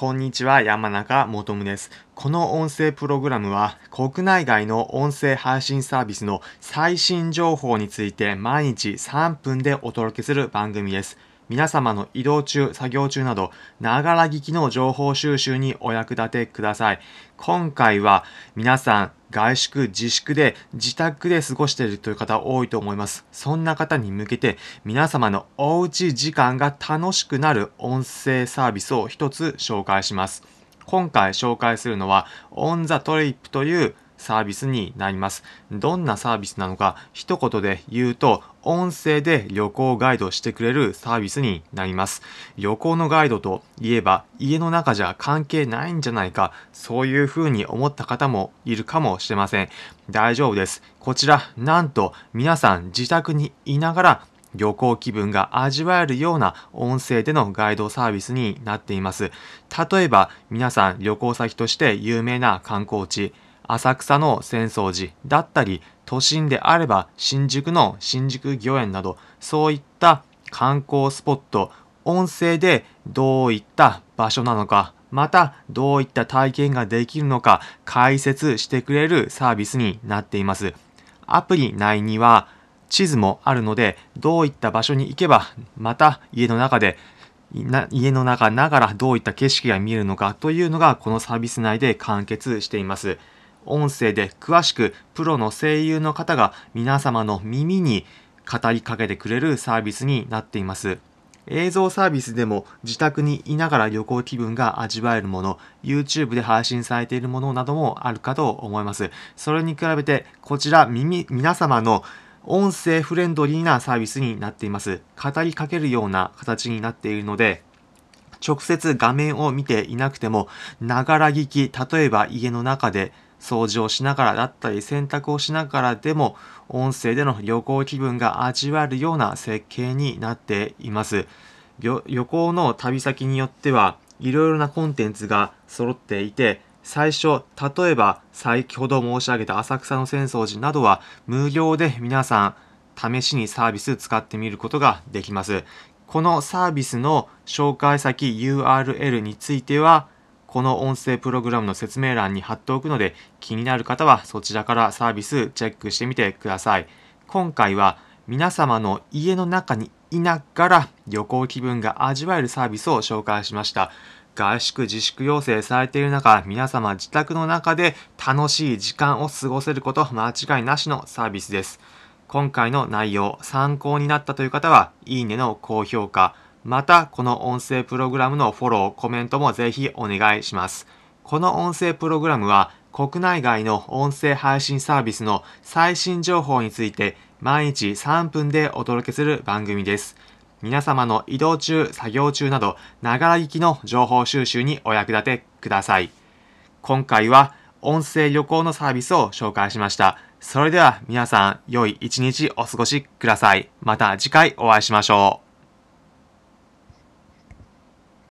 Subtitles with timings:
[0.00, 1.90] こんにちは、山中もとむです。
[2.14, 11.18] この音声プログラムは、国内外の音声配信サービスの最新情報について毎日3分でお届けする番組です。
[11.50, 17.00] 皆様の移動中、作業中など、ながら聞きの情報収集にお役立てください。
[17.36, 18.24] 今回は
[18.56, 23.24] 皆さん、外宿、自粛で自宅で過ごしているという方多いと思います。
[23.32, 30.42] そんな方に向けて皆様のおうち時間が楽しくなる音声サービスを一つ紹介します。
[30.84, 35.42] 今回紹介するのは On the Trip というサービスになります。
[35.72, 42.22] どんなサービスなのか一言で言うと、音声で旅行ガイドしてくれるサービスになります。
[42.58, 49.70] 旅行のガイドといえば家の中じゃ関係ないんじゃないか、そういう風に思った方もいるかもしれません。
[50.10, 50.82] 大丈夫です。
[51.00, 59.30] こちら、なんと皆さん自宅にいながら旅行気分が味わえるような音声でのガイドサービスになっています。
[59.90, 63.32] 例えば皆さん旅行先として有名な観光地、
[63.72, 71.70] 浅草の浅草寺だったり、都心であれば新宿の新宿御苑など、そういった観光スポット、
[72.04, 80.74] 音声でどういった場所なのか、またどういった体験ができるのか解説してくれるサービスになっています。
[81.26, 82.48] アプリ内には
[82.88, 86.98] 地図もあるので、どういった場所に行けば、また家の中で
[87.90, 93.18] 家の中ながらどういった景色が見えるのかというのがこのサービス内で完結しています。
[93.66, 98.06] 音声で詳しくプロの声優の方が皆様の耳に
[98.50, 100.98] 語りかけてくれるサービスになっています。
[101.46, 109.10] 映像サービスでも自宅にいながら旅行気分が味わえるもの、YouTube で配信されているものなどもあるかと思います。
[109.36, 112.04] それに比べてこちら耳、皆様の
[112.44, 115.00] 音声フレンドリーなサービスになっています。
[115.20, 117.62] 語りかけるような形になっているので、
[118.46, 120.48] 直接画面を見ていなくても、
[120.80, 126.36] ながら聞き、例えば家の中で掃除をしながらだったり洗濯をしながらでも
[126.68, 131.26] 音声での旅行気分が味わえるような設計になっています。
[131.80, 137.42] 旅行の旅先によってはいろいろなコンテンツが揃っていて最初、
[137.78, 142.54] 例えば先ほど申し上げた浅草の浅草寺などは無料で皆さん
[142.96, 145.64] 試しにサービス使ってみることができます。
[146.06, 150.08] このサービスの紹介先 URL については
[150.50, 156.88] この音声プログラムの説明欄に貼っておくので、気になる方はそちらからサービスチェックしてみてください。
[157.28, 163.92] 今回は皆様の家の中にいながら旅行気分が味わえるサービスを紹介しました。
[164.34, 171.78] 外宿自粛要請されている中、皆様自宅の中で楽しい時間を過ごせること間違いなしのサービスです。
[172.26, 176.34] 今回の内容参考になったという方は、いいねの高評価、
[176.64, 180.86] また、この音声プログラムのフォロー、コメントもぜひお願いします。
[181.24, 190.16] この音声プログラムは、国内外の音声配信サービスの最新情報について毎日3分でお届けする番組です。
[190.62, 196.10] 皆様の移動中、作業中など、ながら聞きの情報収集にお役立てください。
[196.82, 200.18] 今回は音声旅行のサービスを紹介しました。
[200.40, 203.70] それでは皆さん、良い一日お過ごしください。
[203.80, 205.49] また次回お会いしましょう。